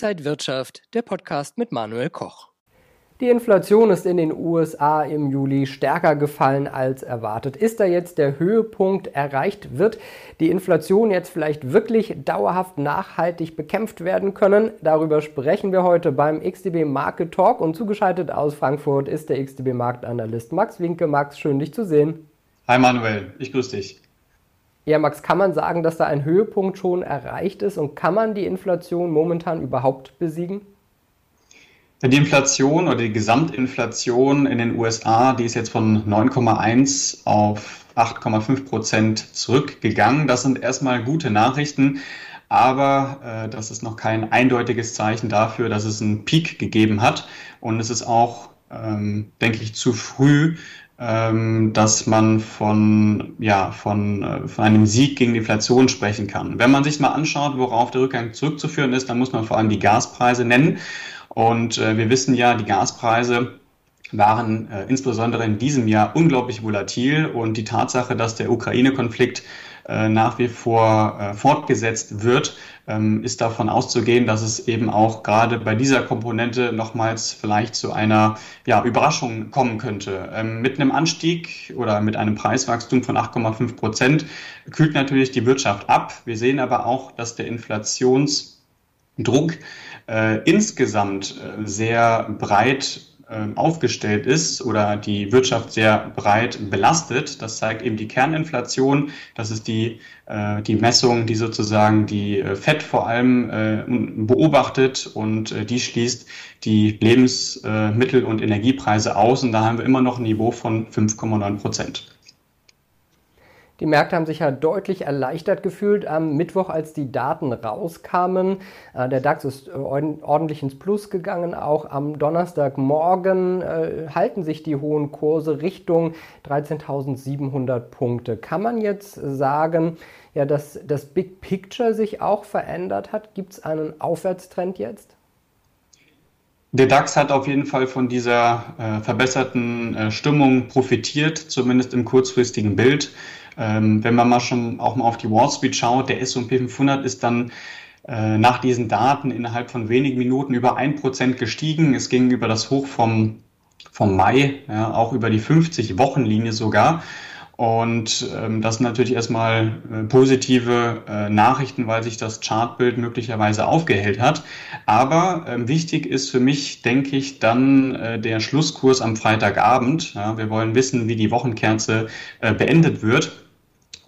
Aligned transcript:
Inside 0.00 0.24
Wirtschaft, 0.24 0.82
der 0.94 1.02
Podcast 1.02 1.58
mit 1.58 1.72
Manuel 1.72 2.08
Koch. 2.08 2.50
Die 3.20 3.30
Inflation 3.30 3.90
ist 3.90 4.06
in 4.06 4.16
den 4.16 4.32
USA 4.32 5.02
im 5.02 5.28
Juli 5.28 5.66
stärker 5.66 6.14
gefallen 6.14 6.68
als 6.68 7.02
erwartet. 7.02 7.56
Ist 7.56 7.80
da 7.80 7.84
jetzt 7.84 8.16
der 8.16 8.38
Höhepunkt 8.38 9.08
erreicht? 9.08 9.76
Wird 9.76 9.98
die 10.38 10.50
Inflation 10.50 11.10
jetzt 11.10 11.30
vielleicht 11.30 11.72
wirklich 11.72 12.14
dauerhaft 12.24 12.78
nachhaltig 12.78 13.56
bekämpft 13.56 14.04
werden 14.04 14.34
können? 14.34 14.70
Darüber 14.82 15.20
sprechen 15.20 15.72
wir 15.72 15.82
heute 15.82 16.12
beim 16.12 16.44
XTB 16.48 16.84
Market 16.84 17.32
Talk 17.32 17.60
und 17.60 17.74
zugeschaltet 17.74 18.30
aus 18.30 18.54
Frankfurt 18.54 19.08
ist 19.08 19.30
der 19.30 19.44
XTB 19.44 19.72
Marktanalyst 19.72 20.52
Max 20.52 20.78
Winke. 20.78 21.08
Max, 21.08 21.40
schön 21.40 21.58
dich 21.58 21.74
zu 21.74 21.84
sehen. 21.84 22.28
Hi 22.68 22.78
Manuel, 22.78 23.34
ich 23.40 23.50
grüße 23.50 23.74
dich. 23.74 24.00
Ja, 24.88 24.98
Max, 24.98 25.22
kann 25.22 25.36
man 25.36 25.52
sagen, 25.52 25.82
dass 25.82 25.98
da 25.98 26.06
ein 26.06 26.24
Höhepunkt 26.24 26.78
schon 26.78 27.02
erreicht 27.02 27.60
ist 27.60 27.76
und 27.76 27.94
kann 27.94 28.14
man 28.14 28.34
die 28.34 28.46
Inflation 28.46 29.10
momentan 29.10 29.60
überhaupt 29.60 30.18
besiegen? 30.18 30.62
Die 32.02 32.16
Inflation 32.16 32.88
oder 32.88 32.96
die 32.96 33.12
Gesamtinflation 33.12 34.46
in 34.46 34.56
den 34.56 34.78
USA, 34.78 35.34
die 35.34 35.44
ist 35.44 35.54
jetzt 35.54 35.68
von 35.68 36.06
9,1 36.10 37.26
auf 37.26 37.84
8,5 37.96 38.64
Prozent 38.64 39.18
zurückgegangen. 39.36 40.26
Das 40.26 40.40
sind 40.40 40.62
erstmal 40.62 41.04
gute 41.04 41.30
Nachrichten, 41.30 42.00
aber 42.48 43.18
äh, 43.22 43.48
das 43.50 43.70
ist 43.70 43.82
noch 43.82 43.96
kein 43.96 44.32
eindeutiges 44.32 44.94
Zeichen 44.94 45.28
dafür, 45.28 45.68
dass 45.68 45.84
es 45.84 46.00
einen 46.00 46.24
Peak 46.24 46.58
gegeben 46.58 47.02
hat. 47.02 47.28
Und 47.60 47.78
es 47.78 47.90
ist 47.90 48.04
auch, 48.04 48.48
ähm, 48.70 49.32
denke 49.42 49.62
ich, 49.62 49.74
zu 49.74 49.92
früh, 49.92 50.54
ähm, 51.00 51.72
dass 51.72 52.06
man 52.06 52.40
von, 52.40 53.34
ja, 53.38 53.70
von, 53.70 54.22
äh, 54.22 54.48
von 54.48 54.64
einem 54.64 54.86
Sieg 54.86 55.16
gegen 55.16 55.32
die 55.32 55.38
Inflation 55.38 55.88
sprechen 55.88 56.26
kann. 56.26 56.58
Wenn 56.58 56.72
man 56.72 56.82
sich 56.82 56.98
mal 56.98 57.08
anschaut, 57.08 57.56
worauf 57.56 57.90
der 57.92 58.02
Rückgang 58.02 58.32
zurückzuführen 58.34 58.92
ist, 58.92 59.08
dann 59.08 59.18
muss 59.18 59.32
man 59.32 59.44
vor 59.44 59.56
allem 59.58 59.68
die 59.68 59.78
Gaspreise 59.78 60.44
nennen. 60.44 60.78
Und 61.28 61.78
äh, 61.78 61.96
wir 61.96 62.10
wissen 62.10 62.34
ja, 62.34 62.54
die 62.54 62.64
Gaspreise 62.64 63.58
waren 64.10 64.70
äh, 64.70 64.86
insbesondere 64.88 65.44
in 65.44 65.58
diesem 65.58 65.86
Jahr 65.86 66.16
unglaublich 66.16 66.62
volatil 66.62 67.26
und 67.26 67.56
die 67.56 67.64
Tatsache, 67.64 68.16
dass 68.16 68.34
der 68.34 68.50
Ukraine-Konflikt 68.50 69.42
nach 69.88 70.38
wie 70.38 70.48
vor 70.48 71.18
äh, 71.18 71.34
fortgesetzt 71.34 72.22
wird, 72.22 72.56
ähm, 72.86 73.24
ist 73.24 73.40
davon 73.40 73.68
auszugehen, 73.68 74.26
dass 74.26 74.42
es 74.42 74.68
eben 74.68 74.90
auch 74.90 75.22
gerade 75.22 75.58
bei 75.58 75.74
dieser 75.74 76.02
Komponente 76.02 76.72
nochmals 76.72 77.32
vielleicht 77.32 77.74
zu 77.74 77.92
einer 77.92 78.36
ja, 78.66 78.84
Überraschung 78.84 79.50
kommen 79.50 79.78
könnte. 79.78 80.30
Ähm, 80.34 80.60
mit 80.60 80.80
einem 80.80 80.92
Anstieg 80.92 81.72
oder 81.76 82.00
mit 82.00 82.16
einem 82.16 82.34
Preiswachstum 82.34 83.02
von 83.02 83.16
8,5 83.16 83.76
Prozent 83.76 84.26
kühlt 84.70 84.94
natürlich 84.94 85.30
die 85.30 85.46
Wirtschaft 85.46 85.88
ab. 85.88 86.12
Wir 86.24 86.36
sehen 86.36 86.60
aber 86.60 86.86
auch, 86.86 87.12
dass 87.12 87.36
der 87.36 87.46
Inflationsdruck 87.46 89.54
äh, 90.08 90.42
insgesamt 90.44 91.34
äh, 91.36 91.66
sehr 91.66 92.28
breit 92.38 93.00
äh, 93.17 93.17
aufgestellt 93.56 94.26
ist 94.26 94.62
oder 94.62 94.96
die 94.96 95.32
Wirtschaft 95.32 95.72
sehr 95.72 96.10
breit 96.16 96.70
belastet. 96.70 97.42
Das 97.42 97.58
zeigt 97.58 97.82
eben 97.82 97.96
die 97.96 98.08
Kerninflation. 98.08 99.10
Das 99.34 99.50
ist 99.50 99.68
die, 99.68 100.00
äh, 100.26 100.62
die 100.62 100.76
Messung, 100.76 101.26
die 101.26 101.34
sozusagen 101.34 102.06
die 102.06 102.40
äh, 102.40 102.56
FED 102.56 102.82
vor 102.82 103.06
allem 103.06 103.50
äh, 103.50 103.84
beobachtet 103.86 105.10
und 105.12 105.54
die 105.68 105.80
schließt 105.80 106.26
die 106.64 106.98
Lebensmittel- 107.00 108.24
und 108.24 108.40
Energiepreise 108.40 109.16
aus. 109.16 109.42
Und 109.42 109.52
da 109.52 109.64
haben 109.64 109.78
wir 109.78 109.84
immer 109.84 110.00
noch 110.00 110.18
ein 110.18 110.24
Niveau 110.24 110.50
von 110.50 110.86
5,9 110.86 111.58
Prozent. 111.58 112.17
Die 113.80 113.86
Märkte 113.86 114.16
haben 114.16 114.26
sich 114.26 114.40
ja 114.40 114.50
deutlich 114.50 115.02
erleichtert 115.02 115.62
gefühlt 115.62 116.04
am 116.04 116.36
Mittwoch, 116.36 116.68
als 116.68 116.94
die 116.94 117.12
Daten 117.12 117.52
rauskamen. 117.52 118.56
Äh, 118.92 119.08
der 119.08 119.20
DAX 119.20 119.44
ist 119.44 119.68
äh, 119.68 119.72
ordentlich 119.72 120.64
ins 120.64 120.76
Plus 120.76 121.10
gegangen. 121.10 121.54
Auch 121.54 121.88
am 121.88 122.18
Donnerstagmorgen 122.18 123.62
äh, 123.62 124.08
halten 124.12 124.42
sich 124.42 124.64
die 124.64 124.74
hohen 124.74 125.12
Kurse 125.12 125.62
Richtung 125.62 126.14
13.700 126.48 127.78
Punkte. 127.78 128.36
Kann 128.36 128.62
man 128.62 128.80
jetzt 128.80 129.14
sagen, 129.14 129.96
ja, 130.34 130.44
dass 130.44 130.80
das 130.84 131.06
Big 131.06 131.40
Picture 131.40 131.94
sich 131.94 132.20
auch 132.20 132.44
verändert 132.44 133.12
hat? 133.12 133.34
Gibt 133.34 133.52
es 133.52 133.62
einen 133.62 134.00
Aufwärtstrend 134.00 134.78
jetzt? 134.78 135.14
Der 136.72 136.86
DAX 136.86 137.16
hat 137.16 137.32
auf 137.32 137.46
jeden 137.46 137.64
Fall 137.64 137.86
von 137.86 138.08
dieser 138.08 138.74
äh, 138.78 139.02
verbesserten 139.02 139.96
äh, 139.96 140.10
Stimmung 140.10 140.68
profitiert, 140.68 141.38
zumindest 141.38 141.94
im 141.94 142.04
kurzfristigen 142.04 142.76
Bild. 142.76 143.10
Ähm, 143.58 144.04
wenn 144.04 144.14
man 144.14 144.28
mal 144.28 144.40
schon 144.40 144.80
auch 144.80 144.96
mal 144.96 145.04
auf 145.04 145.18
die 145.18 145.30
Wall 145.30 145.50
Street 145.50 145.74
schaut, 145.74 146.08
der 146.08 146.20
S&P 146.20 146.58
500 146.58 147.04
ist 147.04 147.22
dann 147.22 147.50
äh, 148.06 148.38
nach 148.38 148.58
diesen 148.58 148.88
Daten 148.88 149.30
innerhalb 149.30 149.70
von 149.70 149.88
wenigen 149.88 150.18
Minuten 150.18 150.54
über 150.54 150.76
ein 150.76 150.96
Prozent 150.96 151.38
gestiegen. 151.38 151.94
Es 151.94 152.08
ging 152.08 152.30
über 152.30 152.48
das 152.48 152.70
Hoch 152.70 152.86
vom, 152.86 153.40
vom 153.92 154.16
Mai, 154.16 154.60
ja, 154.68 154.94
auch 154.94 155.12
über 155.12 155.28
die 155.28 155.40
50-Wochen-Linie 155.40 156.52
sogar. 156.52 157.02
Und 157.58 158.30
ähm, 158.40 158.62
das 158.62 158.76
sind 158.76 158.84
natürlich 158.84 159.14
erstmal 159.14 159.72
äh, 159.92 160.04
positive 160.04 161.02
äh, 161.08 161.28
Nachrichten, 161.28 161.88
weil 161.88 162.04
sich 162.04 162.16
das 162.16 162.40
Chartbild 162.40 162.98
möglicherweise 162.98 163.66
aufgehellt 163.66 164.20
hat. 164.20 164.44
Aber 164.86 165.44
ähm, 165.48 165.66
wichtig 165.66 166.06
ist 166.06 166.30
für 166.30 166.38
mich, 166.38 166.82
denke 166.82 167.16
ich, 167.16 167.40
dann 167.40 167.96
äh, 167.96 168.20
der 168.20 168.38
Schlusskurs 168.38 169.00
am 169.00 169.16
Freitagabend. 169.16 170.14
Ja, 170.14 170.38
wir 170.38 170.50
wollen 170.50 170.76
wissen, 170.76 171.08
wie 171.08 171.16
die 171.16 171.32
Wochenkerze 171.32 172.06
äh, 172.40 172.54
beendet 172.54 173.02
wird. 173.02 173.32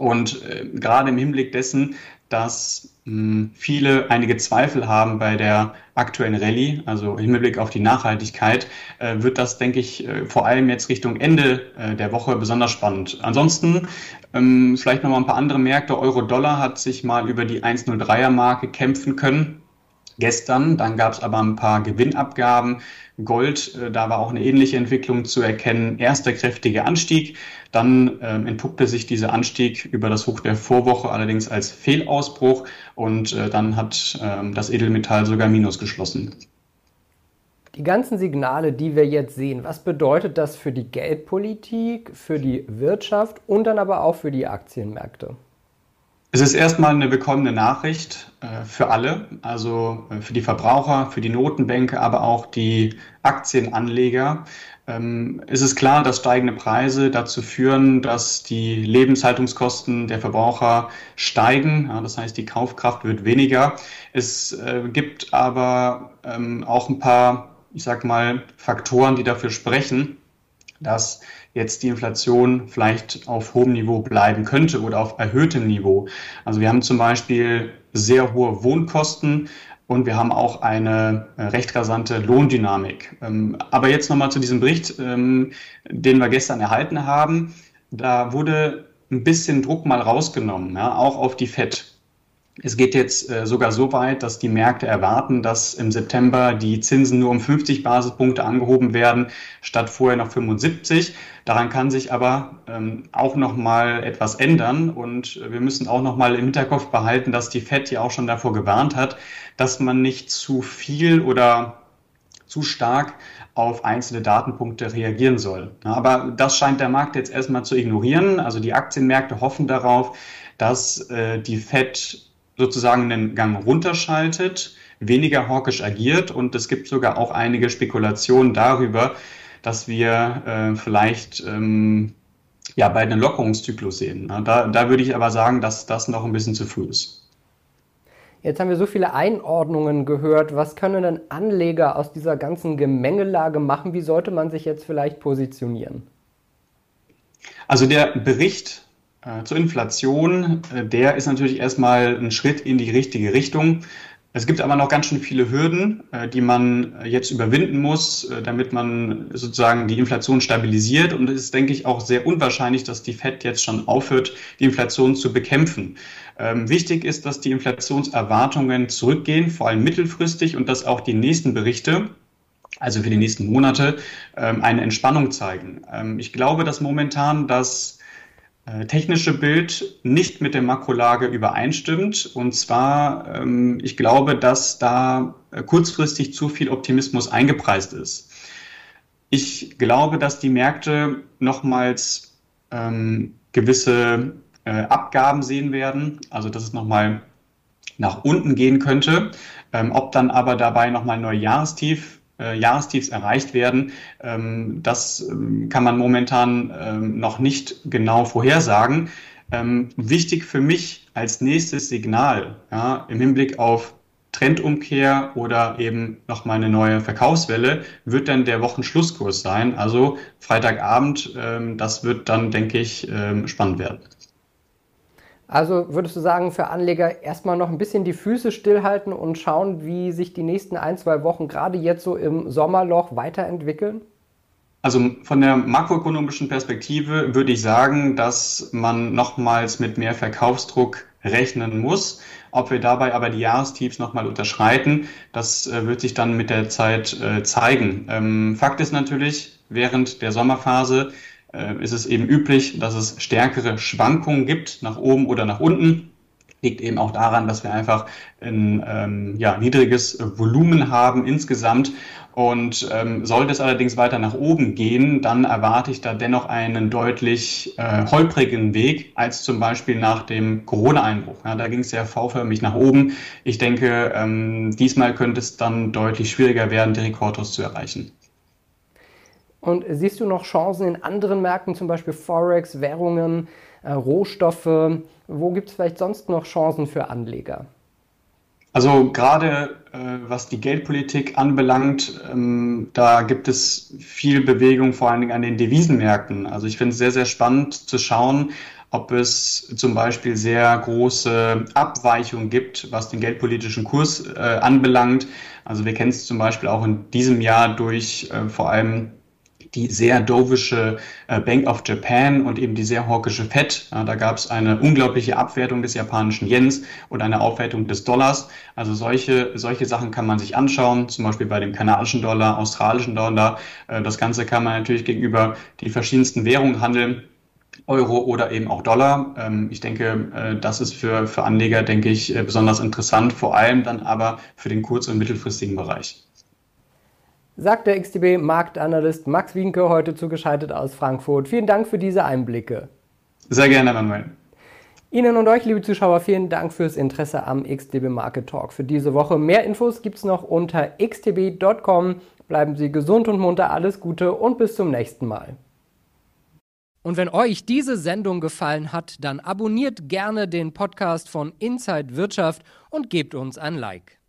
Und 0.00 0.42
äh, 0.48 0.64
gerade 0.64 1.10
im 1.10 1.18
Hinblick 1.18 1.52
dessen, 1.52 1.94
dass 2.30 2.94
mh, 3.04 3.12
hm, 3.12 3.50
viele 3.54 4.10
einige 4.10 4.38
Zweifel 4.38 4.88
haben 4.88 5.18
bei 5.18 5.36
der 5.36 5.74
aktuellen 5.94 6.36
Rallye, 6.36 6.82
also 6.86 7.18
im 7.18 7.32
Hinblick 7.34 7.58
auf 7.58 7.68
die 7.68 7.80
Nachhaltigkeit, 7.80 8.66
äh, 8.98 9.16
wird 9.18 9.36
das, 9.36 9.58
denke 9.58 9.78
ich, 9.78 10.08
äh, 10.08 10.24
vor 10.24 10.46
allem 10.46 10.70
jetzt 10.70 10.88
Richtung 10.88 11.16
Ende 11.20 11.66
äh, 11.76 11.94
der 11.94 12.12
Woche 12.12 12.34
besonders 12.36 12.70
spannend. 12.70 13.18
Ansonsten 13.20 13.88
ähm, 14.32 14.78
vielleicht 14.78 15.02
noch 15.02 15.10
mal 15.10 15.18
ein 15.18 15.26
paar 15.26 15.36
andere 15.36 15.58
Märkte. 15.58 15.98
Euro-Dollar 15.98 16.58
hat 16.58 16.78
sich 16.78 17.04
mal 17.04 17.28
über 17.28 17.44
die 17.44 17.62
1,03er 17.62 18.30
Marke 18.30 18.68
kämpfen 18.68 19.16
können 19.16 19.60
gestern. 20.20 20.76
Dann 20.76 20.96
gab 20.96 21.14
es 21.14 21.20
aber 21.20 21.42
ein 21.42 21.56
paar 21.56 21.82
Gewinnabgaben. 21.82 22.82
Gold, 23.24 23.74
äh, 23.74 23.90
da 23.90 24.08
war 24.08 24.18
auch 24.18 24.30
eine 24.30 24.42
ähnliche 24.44 24.76
Entwicklung 24.76 25.24
zu 25.24 25.42
erkennen. 25.42 25.98
Erster 25.98 26.32
kräftiger 26.32 26.86
Anstieg, 26.86 27.36
dann 27.72 28.18
ähm, 28.22 28.46
entpuppte 28.46 28.86
sich 28.86 29.06
dieser 29.06 29.32
Anstieg 29.32 29.84
über 29.86 30.08
das 30.08 30.26
Hoch 30.26 30.40
der 30.40 30.56
Vorwoche 30.56 31.10
allerdings 31.10 31.48
als 31.48 31.70
Fehlausbruch 31.70 32.66
und 32.94 33.32
äh, 33.32 33.50
dann 33.50 33.76
hat 33.76 34.18
ähm, 34.22 34.54
das 34.54 34.70
Edelmetall 34.70 35.26
sogar 35.26 35.48
minus 35.48 35.78
geschlossen. 35.78 36.34
Die 37.76 37.84
ganzen 37.84 38.18
Signale, 38.18 38.72
die 38.72 38.96
wir 38.96 39.06
jetzt 39.06 39.36
sehen, 39.36 39.62
was 39.62 39.78
bedeutet 39.78 40.38
das 40.38 40.56
für 40.56 40.72
die 40.72 40.84
Geldpolitik, 40.84 42.10
für 42.14 42.40
die 42.40 42.64
Wirtschaft 42.66 43.40
und 43.46 43.64
dann 43.64 43.78
aber 43.78 44.02
auch 44.02 44.16
für 44.16 44.32
die 44.32 44.46
Aktienmärkte? 44.46 45.36
Es 46.32 46.40
ist 46.40 46.54
erstmal 46.54 46.94
eine 46.94 47.10
willkommene 47.10 47.50
Nachricht 47.50 48.30
äh, 48.40 48.64
für 48.64 48.88
alle, 48.88 49.26
also 49.42 50.06
äh, 50.10 50.20
für 50.20 50.32
die 50.32 50.42
Verbraucher, 50.42 51.10
für 51.10 51.20
die 51.20 51.28
Notenbänke, 51.28 52.00
aber 52.00 52.22
auch 52.22 52.46
die 52.46 52.94
Aktienanleger. 53.24 54.44
Ähm, 54.86 55.42
es 55.48 55.60
ist 55.60 55.74
klar, 55.74 56.04
dass 56.04 56.18
steigende 56.18 56.52
Preise 56.52 57.10
dazu 57.10 57.42
führen, 57.42 58.00
dass 58.00 58.44
die 58.44 58.76
Lebenshaltungskosten 58.76 60.06
der 60.06 60.20
Verbraucher 60.20 60.90
steigen. 61.16 61.90
Das 62.00 62.16
heißt, 62.16 62.36
die 62.36 62.46
Kaufkraft 62.46 63.04
wird 63.04 63.24
weniger. 63.24 63.74
Es 64.12 64.52
äh, 64.52 64.82
gibt 64.92 65.34
aber 65.34 66.12
ähm, 66.22 66.62
auch 66.62 66.88
ein 66.88 67.00
paar, 67.00 67.56
ich 67.74 67.82
sag 67.82 68.04
mal, 68.04 68.44
Faktoren, 68.56 69.16
die 69.16 69.24
dafür 69.24 69.50
sprechen, 69.50 70.16
dass 70.80 71.20
jetzt 71.54 71.82
die 71.82 71.88
Inflation 71.88 72.68
vielleicht 72.68 73.28
auf 73.28 73.54
hohem 73.54 73.72
Niveau 73.72 74.00
bleiben 74.00 74.44
könnte 74.44 74.80
oder 74.82 75.00
auf 75.00 75.18
erhöhtem 75.18 75.66
Niveau. 75.66 76.08
Also 76.44 76.60
wir 76.60 76.68
haben 76.68 76.82
zum 76.82 76.98
Beispiel 76.98 77.70
sehr 77.92 78.32
hohe 78.32 78.62
Wohnkosten 78.64 79.48
und 79.86 80.06
wir 80.06 80.16
haben 80.16 80.30
auch 80.30 80.62
eine 80.62 81.26
äh, 81.36 81.42
recht 81.46 81.74
rasante 81.74 82.18
Lohndynamik. 82.18 83.16
Ähm, 83.22 83.58
aber 83.70 83.88
jetzt 83.88 84.08
nochmal 84.08 84.30
zu 84.30 84.38
diesem 84.38 84.60
Bericht, 84.60 84.98
ähm, 85.00 85.52
den 85.88 86.18
wir 86.18 86.28
gestern 86.28 86.60
erhalten 86.60 87.06
haben. 87.06 87.54
Da 87.90 88.32
wurde 88.32 88.86
ein 89.10 89.24
bisschen 89.24 89.62
Druck 89.62 89.86
mal 89.86 90.00
rausgenommen, 90.00 90.76
ja, 90.76 90.94
auch 90.94 91.16
auf 91.16 91.36
die 91.36 91.48
FED. 91.48 91.89
Es 92.62 92.76
geht 92.76 92.94
jetzt 92.94 93.30
äh, 93.30 93.46
sogar 93.46 93.72
so 93.72 93.92
weit, 93.92 94.22
dass 94.22 94.38
die 94.38 94.48
Märkte 94.48 94.86
erwarten, 94.86 95.42
dass 95.42 95.72
im 95.72 95.90
September 95.90 96.52
die 96.52 96.80
Zinsen 96.80 97.18
nur 97.18 97.30
um 97.30 97.40
50 97.40 97.82
Basispunkte 97.82 98.44
angehoben 98.44 98.92
werden, 98.92 99.28
statt 99.62 99.88
vorher 99.88 100.16
noch 100.18 100.30
75. 100.30 101.14
Daran 101.46 101.70
kann 101.70 101.90
sich 101.90 102.12
aber 102.12 102.58
ähm, 102.66 103.04
auch 103.12 103.34
noch 103.34 103.56
mal 103.56 104.04
etwas 104.04 104.34
ändern 104.34 104.90
und 104.90 105.40
wir 105.50 105.60
müssen 105.60 105.88
auch 105.88 106.02
noch 106.02 106.16
mal 106.16 106.34
im 106.34 106.44
Hinterkopf 106.44 106.88
behalten, 106.88 107.32
dass 107.32 107.48
die 107.48 107.62
Fed 107.62 107.90
ja 107.90 108.02
auch 108.02 108.10
schon 108.10 108.26
davor 108.26 108.52
gewarnt 108.52 108.94
hat, 108.94 109.16
dass 109.56 109.80
man 109.80 110.02
nicht 110.02 110.30
zu 110.30 110.60
viel 110.60 111.22
oder 111.22 111.78
zu 112.46 112.62
stark 112.62 113.14
auf 113.54 113.84
einzelne 113.84 114.20
Datenpunkte 114.20 114.92
reagieren 114.92 115.38
soll. 115.38 115.70
Aber 115.84 116.32
das 116.36 116.56
scheint 116.56 116.80
der 116.80 116.88
Markt 116.88 117.16
jetzt 117.16 117.32
erstmal 117.32 117.64
zu 117.64 117.76
ignorieren. 117.76 118.38
Also 118.38 118.60
die 118.60 118.74
Aktienmärkte 118.74 119.40
hoffen 119.40 119.66
darauf, 119.66 120.18
dass 120.58 121.08
äh, 121.10 121.40
die 121.40 121.56
Fed 121.56 122.29
sozusagen 122.60 123.10
einen 123.10 123.34
Gang 123.34 123.66
runterschaltet, 123.66 124.76
weniger 125.00 125.48
hawkisch 125.48 125.82
agiert 125.82 126.30
und 126.30 126.54
es 126.54 126.68
gibt 126.68 126.86
sogar 126.86 127.18
auch 127.18 127.32
einige 127.32 127.70
Spekulationen 127.70 128.54
darüber, 128.54 129.16
dass 129.62 129.88
wir 129.88 130.42
äh, 130.46 130.76
vielleicht 130.76 131.42
ähm, 131.46 132.14
ja, 132.76 132.88
bei 132.88 133.00
einem 133.00 133.18
Lockerungszyklus 133.18 133.98
sehen. 133.98 134.28
Da, 134.44 134.68
da 134.68 134.88
würde 134.88 135.02
ich 135.02 135.14
aber 135.14 135.30
sagen, 135.30 135.60
dass 135.60 135.86
das 135.86 136.08
noch 136.08 136.24
ein 136.24 136.32
bisschen 136.32 136.54
zu 136.54 136.64
früh 136.64 136.84
ist. 136.84 137.28
Jetzt 138.42 138.58
haben 138.58 138.70
wir 138.70 138.76
so 138.76 138.86
viele 138.86 139.12
Einordnungen 139.12 140.06
gehört. 140.06 140.54
Was 140.54 140.76
können 140.76 141.02
denn 141.02 141.20
Anleger 141.28 141.96
aus 141.96 142.12
dieser 142.12 142.36
ganzen 142.36 142.78
Gemengelage 142.78 143.60
machen? 143.60 143.92
Wie 143.92 144.00
sollte 144.00 144.30
man 144.30 144.50
sich 144.50 144.64
jetzt 144.64 144.84
vielleicht 144.84 145.20
positionieren? 145.20 146.06
Also 147.68 147.86
der 147.86 148.18
Bericht 148.18 148.86
zur 149.44 149.56
Inflation, 149.56 150.62
äh, 150.74 150.84
der 150.84 151.16
ist 151.16 151.26
natürlich 151.26 151.58
erstmal 151.58 152.16
ein 152.16 152.30
Schritt 152.30 152.60
in 152.60 152.78
die 152.78 152.90
richtige 152.90 153.34
Richtung. 153.34 153.82
Es 154.32 154.46
gibt 154.46 154.60
aber 154.60 154.76
noch 154.76 154.88
ganz 154.88 155.06
schön 155.06 155.20
viele 155.20 155.50
Hürden, 155.50 156.04
äh, 156.12 156.28
die 156.28 156.40
man 156.40 156.94
jetzt 157.04 157.30
überwinden 157.30 157.80
muss, 157.80 158.24
äh, 158.24 158.42
damit 158.42 158.72
man 158.72 159.26
sozusagen 159.34 159.88
die 159.88 159.98
Inflation 159.98 160.40
stabilisiert. 160.40 161.12
Und 161.12 161.28
es 161.28 161.42
ist, 161.42 161.54
denke 161.54 161.72
ich, 161.72 161.84
auch 161.84 162.00
sehr 162.00 162.26
unwahrscheinlich, 162.26 162.84
dass 162.84 163.02
die 163.02 163.12
FED 163.12 163.42
jetzt 163.42 163.64
schon 163.64 163.88
aufhört, 163.88 164.32
die 164.60 164.64
Inflation 164.64 165.16
zu 165.16 165.32
bekämpfen. 165.32 165.96
Ähm, 166.38 166.68
wichtig 166.68 167.04
ist, 167.04 167.26
dass 167.26 167.40
die 167.40 167.50
Inflationserwartungen 167.50 168.88
zurückgehen, 168.88 169.50
vor 169.50 169.68
allem 169.68 169.82
mittelfristig, 169.82 170.56
und 170.56 170.68
dass 170.68 170.84
auch 170.84 171.00
die 171.00 171.14
nächsten 171.14 171.52
Berichte 171.52 172.08
also 172.78 173.02
für 173.02 173.10
die 173.10 173.16
nächsten 173.16 173.46
Monate, 173.46 173.98
ähm, 174.36 174.62
eine 174.62 174.80
Entspannung 174.82 175.32
zeigen. 175.32 175.82
Ähm, 175.92 176.18
ich 176.18 176.32
glaube, 176.32 176.64
dass 176.64 176.80
momentan 176.80 177.48
das 177.48 177.98
äh, 177.98 177.99
technische 178.86 179.34
Bild 179.34 179.98
nicht 180.02 180.40
mit 180.40 180.54
der 180.54 180.62
Makrolage 180.62 181.26
übereinstimmt. 181.26 182.30
Und 182.34 182.54
zwar, 182.54 183.34
ähm, 183.34 183.78
ich 183.82 183.96
glaube, 183.96 184.36
dass 184.36 184.78
da 184.78 185.34
äh, 185.50 185.62
kurzfristig 185.62 186.34
zu 186.34 186.48
viel 186.48 186.68
Optimismus 186.68 187.30
eingepreist 187.30 187.92
ist. 187.92 188.30
Ich 189.30 189.78
glaube, 189.78 190.18
dass 190.18 190.40
die 190.40 190.50
Märkte 190.50 191.22
nochmals 191.38 192.38
ähm, 192.70 193.34
gewisse 193.52 194.34
äh, 194.64 194.82
Abgaben 194.82 195.42
sehen 195.42 195.72
werden, 195.72 196.20
also 196.30 196.48
dass 196.48 196.62
es 196.62 196.72
nochmal 196.72 197.22
nach 197.98 198.24
unten 198.24 198.54
gehen 198.54 198.78
könnte. 198.78 199.30
Ähm, 199.72 199.92
ob 199.92 200.12
dann 200.12 200.30
aber 200.30 200.56
dabei 200.56 200.90
nochmal 200.90 201.16
ein 201.16 201.22
Neujahrestief 201.22 202.19
äh, 202.40 202.58
Jahrestiefs 202.58 203.08
erreicht 203.08 203.54
werden. 203.54 203.92
Ähm, 204.22 204.80
das 204.82 205.20
ähm, 205.28 205.68
kann 205.68 205.84
man 205.84 205.98
momentan 205.98 206.72
ähm, 206.78 207.20
noch 207.20 207.38
nicht 207.38 207.76
genau 207.84 208.24
vorhersagen. 208.24 209.10
Ähm, 209.52 209.90
wichtig 209.96 210.44
für 210.44 210.60
mich 210.60 211.08
als 211.14 211.40
nächstes 211.40 211.88
Signal 211.88 212.56
ja, 212.70 213.06
im 213.08 213.20
Hinblick 213.20 213.58
auf 213.58 213.94
Trendumkehr 214.32 215.32
oder 215.34 215.78
eben 215.78 216.18
nochmal 216.28 216.56
eine 216.56 216.68
neue 216.68 217.00
Verkaufswelle 217.00 217.84
wird 218.04 218.28
dann 218.28 218.44
der 218.44 218.60
Wochenschlusskurs 218.62 219.42
sein. 219.42 219.74
Also 219.74 220.18
Freitagabend, 220.38 221.34
ähm, 221.36 221.76
das 221.76 222.04
wird 222.04 222.28
dann, 222.28 222.50
denke 222.50 222.78
ich, 222.78 223.08
ähm, 223.10 223.48
spannend 223.48 223.78
werden. 223.78 223.98
Also 225.50 225.92
würdest 225.92 226.14
du 226.14 226.20
sagen, 226.20 226.52
für 226.52 226.68
Anleger 226.68 227.24
erstmal 227.24 227.56
noch 227.56 227.70
ein 227.70 227.78
bisschen 227.78 228.04
die 228.04 228.12
Füße 228.12 228.52
stillhalten 228.52 229.12
und 229.12 229.36
schauen, 229.36 229.84
wie 229.84 230.12
sich 230.12 230.32
die 230.32 230.44
nächsten 230.44 230.76
ein, 230.76 230.96
zwei 230.96 231.24
Wochen 231.24 231.48
gerade 231.48 231.76
jetzt 231.76 232.04
so 232.04 232.14
im 232.14 232.48
Sommerloch 232.48 233.16
weiterentwickeln? 233.16 234.02
Also 234.82 235.10
von 235.24 235.40
der 235.40 235.56
makroökonomischen 235.56 236.48
Perspektive 236.48 237.34
würde 237.34 237.50
ich 237.50 237.62
sagen, 237.62 238.14
dass 238.14 238.70
man 238.72 239.12
nochmals 239.12 239.80
mit 239.80 239.98
mehr 239.98 240.14
Verkaufsdruck 240.14 241.04
rechnen 241.24 241.80
muss. 241.80 242.22
Ob 242.52 242.70
wir 242.70 242.78
dabei 242.78 243.12
aber 243.12 243.28
die 243.28 243.40
Jahrestiefs 243.40 243.98
nochmal 243.98 244.28
unterschreiten, 244.28 245.08
das 245.32 245.66
äh, 245.66 245.84
wird 245.84 246.00
sich 246.00 246.14
dann 246.14 246.36
mit 246.36 246.48
der 246.48 246.68
Zeit 246.68 247.20
äh, 247.20 247.42
zeigen. 247.42 248.06
Ähm, 248.08 248.56
Fakt 248.56 248.80
ist 248.80 248.92
natürlich, 248.92 249.58
während 249.68 250.22
der 250.22 250.30
Sommerphase 250.30 251.12
ist 251.80 251.92
es 251.92 252.06
eben 252.06 252.26
üblich, 252.28 252.78
dass 252.78 252.94
es 252.94 253.16
stärkere 253.18 253.78
Schwankungen 253.78 254.46
gibt, 254.46 254.82
nach 254.82 254.98
oben 254.98 255.26
oder 255.26 255.44
nach 255.44 255.60
unten. 255.60 256.10
Liegt 256.62 256.80
eben 256.82 256.98
auch 256.98 257.10
daran, 257.10 257.48
dass 257.48 257.64
wir 257.64 257.72
einfach 257.72 258.06
ein 258.40 258.84
ähm, 258.86 259.36
ja, 259.38 259.56
niedriges 259.56 260.18
Volumen 260.36 260.90
haben 260.90 261.26
insgesamt. 261.26 261.92
Und 262.32 262.88
ähm, 262.92 263.26
sollte 263.26 263.50
es 263.50 263.60
allerdings 263.60 263.96
weiter 263.96 264.18
nach 264.18 264.34
oben 264.34 264.76
gehen, 264.76 265.20
dann 265.20 265.44
erwarte 265.44 265.90
ich 265.90 266.00
da 266.00 266.14
dennoch 266.14 266.48
einen 266.48 266.88
deutlich 266.88 267.76
äh, 267.76 268.06
holprigen 268.06 268.72
Weg 268.72 269.12
als 269.16 269.42
zum 269.42 269.58
Beispiel 269.58 269.98
nach 269.98 270.22
dem 270.22 270.64
Corona-Einbruch. 270.64 271.44
Ja, 271.44 271.56
da 271.56 271.66
ging 271.66 271.80
es 271.80 271.90
sehr 271.90 272.06
V-förmig 272.06 272.62
nach 272.62 272.74
oben. 272.74 273.16
Ich 273.42 273.58
denke, 273.58 274.12
ähm, 274.14 274.76
diesmal 274.76 275.14
könnte 275.14 275.40
es 275.40 275.56
dann 275.56 275.92
deutlich 275.92 276.30
schwieriger 276.30 276.70
werden, 276.70 276.94
die 276.94 277.00
Rekordkurs 277.00 277.52
zu 277.52 277.62
erreichen. 277.62 278.12
Und 279.60 279.84
siehst 279.88 280.20
du 280.20 280.26
noch 280.26 280.44
Chancen 280.44 280.88
in 280.88 281.02
anderen 281.02 281.42
Märkten, 281.42 281.74
zum 281.74 281.86
Beispiel 281.86 282.14
Forex, 282.14 282.80
Währungen, 282.80 283.48
äh, 283.82 283.92
Rohstoffe? 283.92 285.00
Wo 285.26 285.50
gibt 285.50 285.68
es 285.68 285.74
vielleicht 285.74 285.98
sonst 285.98 286.28
noch 286.28 286.44
Chancen 286.44 286.86
für 286.86 287.10
Anleger? 287.10 287.66
Also 288.72 289.10
gerade 289.12 289.76
äh, 289.92 289.98
was 290.28 290.48
die 290.48 290.60
Geldpolitik 290.60 291.36
anbelangt, 291.36 292.20
ähm, 292.30 292.88
da 292.92 293.22
gibt 293.22 293.48
es 293.48 293.94
viel 293.98 294.44
Bewegung, 294.44 294.92
vor 294.92 295.10
allen 295.10 295.20
Dingen 295.22 295.32
an 295.32 295.42
den 295.42 295.56
Devisenmärkten. 295.56 296.46
Also 296.46 296.68
ich 296.68 296.78
finde 296.78 296.92
es 296.92 296.98
sehr, 296.98 297.10
sehr 297.10 297.24
spannend 297.24 297.74
zu 297.74 297.98
schauen, 297.98 298.52
ob 298.92 299.10
es 299.10 299.74
zum 299.76 299.94
Beispiel 299.94 300.36
sehr 300.36 300.78
große 300.78 301.64
Abweichungen 301.74 302.48
gibt, 302.48 302.90
was 302.92 303.08
den 303.08 303.20
geldpolitischen 303.20 303.82
Kurs 303.82 304.26
äh, 304.26 304.38
anbelangt. 304.38 305.26
Also 305.64 305.84
wir 305.84 305.94
kennen 305.94 306.10
es 306.10 306.26
zum 306.26 306.38
Beispiel 306.38 306.68
auch 306.68 306.84
in 306.84 307.10
diesem 307.10 307.40
Jahr 307.40 307.74
durch 307.74 308.30
äh, 308.32 308.48
vor 308.48 308.70
allem 308.70 309.10
die 309.74 309.86
sehr 309.88 310.20
dovische 310.20 310.98
äh, 311.28 311.40
Bank 311.40 311.66
of 311.66 311.82
Japan 311.86 312.46
und 312.46 312.58
eben 312.58 312.74
die 312.74 312.84
sehr 312.84 313.06
hawkische 313.08 313.44
Fed. 313.44 313.88
da 313.90 314.14
gab 314.14 314.36
es 314.36 314.50
eine 314.50 314.80
unglaubliche 314.80 315.36
Abwertung 315.36 315.82
des 315.82 315.94
japanischen 315.94 316.48
Yens 316.48 316.82
und 317.08 317.22
eine 317.22 317.40
Aufwertung 317.40 317.86
des 317.86 318.04
Dollars. 318.04 318.48
Also 318.76 318.94
solche, 318.94 319.52
solche 319.54 319.86
Sachen 319.86 320.10
kann 320.10 320.26
man 320.26 320.38
sich 320.38 320.56
anschauen, 320.56 321.08
zum 321.08 321.24
Beispiel 321.24 321.46
bei 321.46 321.60
dem 321.60 321.72
kanadischen 321.72 322.22
Dollar, 322.22 322.58
australischen 322.58 323.14
Dollar. 323.14 323.58
Äh, 323.88 324.02
das 324.02 324.18
Ganze 324.18 324.46
kann 324.46 324.64
man 324.64 324.78
natürlich 324.78 325.04
gegenüber 325.04 325.56
die 325.80 325.90
verschiedensten 325.90 326.44
Währungen 326.44 326.80
handeln. 326.80 327.22
Euro 327.86 328.18
oder 328.18 328.52
eben 328.52 328.68
auch 328.68 328.82
Dollar. 328.82 329.34
Ähm, 329.38 329.68
ich 329.70 329.80
denke, 329.80 330.28
äh, 330.34 330.60
das 330.60 330.80
ist 330.80 330.94
für, 330.94 331.26
für 331.26 331.44
Anleger, 331.44 331.82
denke 331.82 332.08
ich, 332.08 332.34
besonders 332.34 332.80
interessant, 332.80 333.32
vor 333.32 333.56
allem 333.56 333.82
dann 333.82 334.00
aber 334.00 334.38
für 334.56 334.68
den 334.68 334.82
kurz- 334.82 335.08
und 335.08 335.18
mittelfristigen 335.18 335.76
Bereich 335.76 336.24
sagt 337.60 337.86
der 337.86 338.00
XTB-Marktanalyst 338.00 339.26
Max 339.26 339.54
Wienke 339.54 339.88
heute 339.90 340.14
zugeschaltet 340.14 340.72
aus 340.72 340.94
Frankfurt. 340.94 341.46
Vielen 341.46 341.66
Dank 341.66 341.86
für 341.86 341.98
diese 341.98 342.24
Einblicke. 342.24 342.88
Sehr 343.50 343.68
gerne, 343.68 343.92
Manuel. 343.92 344.24
Ihnen 345.10 345.36
und 345.36 345.46
euch, 345.46 345.64
liebe 345.64 345.82
Zuschauer, 345.82 346.20
vielen 346.20 346.48
Dank 346.48 346.72
fürs 346.72 346.96
Interesse 346.96 347.46
am 347.46 347.64
XTB 347.64 348.04
Market 348.04 348.48
Talk 348.48 348.72
für 348.72 348.84
diese 348.84 349.12
Woche. 349.12 349.38
Mehr 349.38 349.64
Infos 349.64 350.02
gibt 350.02 350.16
es 350.16 350.24
noch 350.24 350.42
unter 350.42 350.92
xtb.com. 350.98 352.16
Bleiben 352.48 352.76
Sie 352.76 352.90
gesund 352.90 353.28
und 353.28 353.38
munter, 353.38 353.70
alles 353.70 354.00
Gute 354.00 354.32
und 354.32 354.56
bis 354.56 354.76
zum 354.76 354.90
nächsten 354.90 355.26
Mal. 355.26 355.56
Und 357.02 357.16
wenn 357.16 357.28
euch 357.28 357.66
diese 357.66 357.96
Sendung 357.96 358.40
gefallen 358.40 358.92
hat, 358.92 359.16
dann 359.20 359.40
abonniert 359.40 360.08
gerne 360.08 360.48
den 360.48 360.72
Podcast 360.72 361.28
von 361.28 361.52
Inside 361.58 362.16
Wirtschaft 362.16 362.62
und 362.88 363.10
gebt 363.10 363.34
uns 363.34 363.58
ein 363.58 363.74
Like. 363.74 364.19